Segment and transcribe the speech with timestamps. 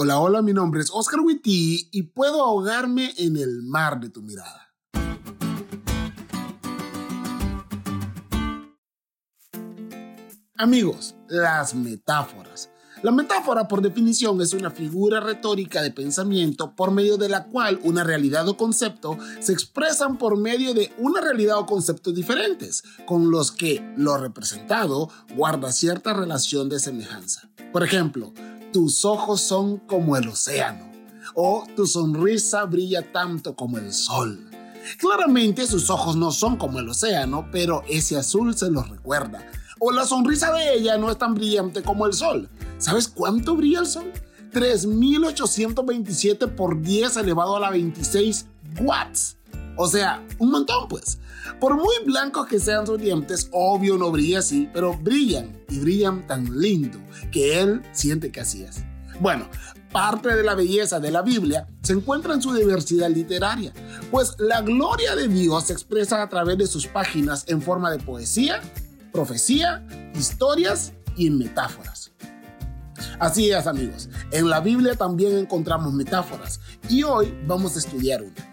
[0.00, 4.22] Hola, hola, mi nombre es Oscar Witty y puedo ahogarme en el mar de tu
[4.22, 4.72] mirada.
[10.56, 12.70] Amigos, las metáforas.
[13.02, 17.80] La metáfora, por definición, es una figura retórica de pensamiento por medio de la cual
[17.82, 23.32] una realidad o concepto se expresan por medio de una realidad o conceptos diferentes, con
[23.32, 27.50] los que lo representado guarda cierta relación de semejanza.
[27.72, 28.32] Por ejemplo,
[28.72, 30.90] tus ojos son como el océano,
[31.34, 34.48] o tu sonrisa brilla tanto como el sol.
[34.98, 39.46] Claramente sus ojos no son como el océano, pero ese azul se los recuerda.
[39.78, 42.48] O la sonrisa de ella no es tan brillante como el sol.
[42.78, 44.12] ¿Sabes cuánto brilla el sol?
[44.52, 48.46] 3827 por 10 elevado a la 26
[48.80, 49.37] watts.
[49.78, 51.18] O sea, un montón pues.
[51.60, 56.26] Por muy blancos que sean sus dientes, obvio no brilla así, pero brillan y brillan
[56.26, 56.98] tan lindo
[57.30, 58.82] que él siente que así es.
[59.20, 59.48] Bueno,
[59.92, 63.72] parte de la belleza de la Biblia se encuentra en su diversidad literaria,
[64.10, 67.98] pues la gloria de Dios se expresa a través de sus páginas en forma de
[67.98, 68.60] poesía,
[69.12, 69.86] profecía,
[70.18, 72.12] historias y metáforas.
[73.20, 78.47] Así es amigos, en la Biblia también encontramos metáforas y hoy vamos a estudiar una.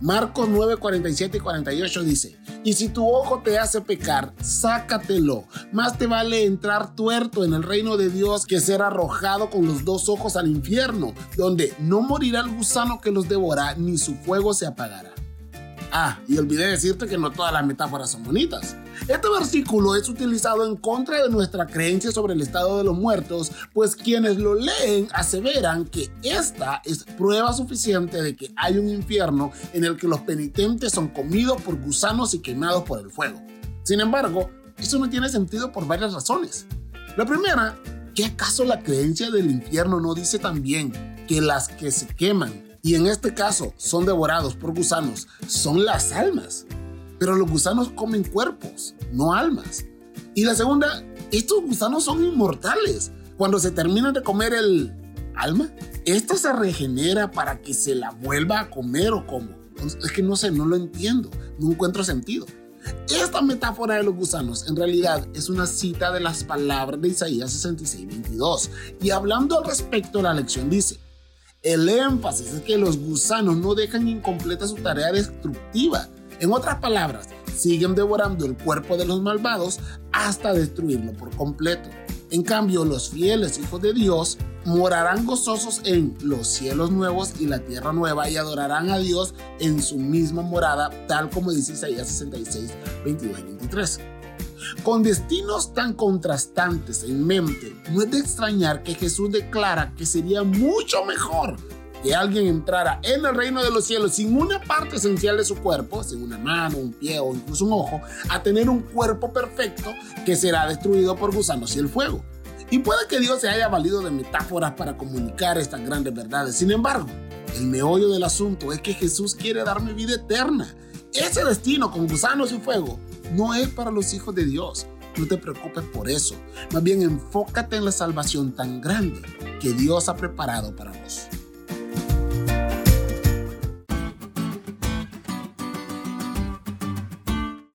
[0.00, 5.44] Marcos 9, 47 y 48 dice, y si tu ojo te hace pecar, sácatelo.
[5.72, 9.84] Más te vale entrar tuerto en el reino de Dios que ser arrojado con los
[9.84, 14.54] dos ojos al infierno, donde no morirá el gusano que los devora, ni su fuego
[14.54, 15.10] se apagará.
[15.92, 18.76] Ah, y olvidé decirte que no todas las metáforas son bonitas.
[19.08, 23.50] Este versículo es utilizado en contra de nuestra creencia sobre el estado de los muertos,
[23.72, 29.52] pues quienes lo leen aseveran que esta es prueba suficiente de que hay un infierno
[29.72, 33.40] en el que los penitentes son comidos por gusanos y quemados por el fuego.
[33.82, 36.66] Sin embargo, eso no tiene sentido por varias razones.
[37.16, 37.76] La primera,
[38.14, 40.92] ¿qué acaso la creencia del infierno no dice también
[41.26, 46.12] que las que se queman y en este caso son devorados por gusanos, son las
[46.12, 46.66] almas.
[47.20, 49.84] Pero los gusanos comen cuerpos, no almas.
[50.34, 53.12] Y la segunda, estos gusanos son inmortales.
[53.36, 54.92] Cuando se terminan de comer el
[55.36, 55.70] alma,
[56.06, 59.50] esta se regenera para que se la vuelva a comer o como.
[60.02, 62.46] Es que no sé, no lo entiendo, no encuentro sentido.
[63.10, 67.52] Esta metáfora de los gusanos en realidad es una cita de las palabras de Isaías
[67.52, 68.70] 66, 22.
[69.02, 70.98] Y hablando al respecto, la lección dice,
[71.62, 76.08] el énfasis es que los gusanos no dejan incompleta su tarea destructiva.
[76.40, 79.78] En otras palabras, siguen devorando el cuerpo de los malvados
[80.10, 81.90] hasta destruirlo por completo.
[82.30, 87.58] En cambio, los fieles hijos de Dios morarán gozosos en los cielos nuevos y la
[87.58, 92.72] tierra nueva y adorarán a Dios en su misma morada, tal como dice Isaías 66,
[93.04, 94.00] 22 y 23.
[94.82, 100.42] Con destinos tan contrastantes en mente, no es de extrañar que Jesús declara que sería
[100.42, 101.56] mucho mejor
[102.02, 105.56] que alguien entrara en el reino de los cielos sin una parte esencial de su
[105.56, 109.92] cuerpo, sin una mano, un pie o incluso un ojo, a tener un cuerpo perfecto
[110.24, 112.24] que será destruido por gusanos y el fuego.
[112.70, 116.56] Y puede que Dios se haya valido de metáforas para comunicar estas grandes verdades.
[116.56, 117.08] Sin embargo,
[117.56, 120.72] el meollo del asunto es que Jesús quiere darme vida eterna.
[121.12, 123.00] Ese destino con gusanos y fuego
[123.32, 124.86] no es para los hijos de Dios.
[125.16, 126.36] No te preocupes por eso.
[126.72, 129.20] Más bien enfócate en la salvación tan grande
[129.60, 131.26] que Dios ha preparado para vos.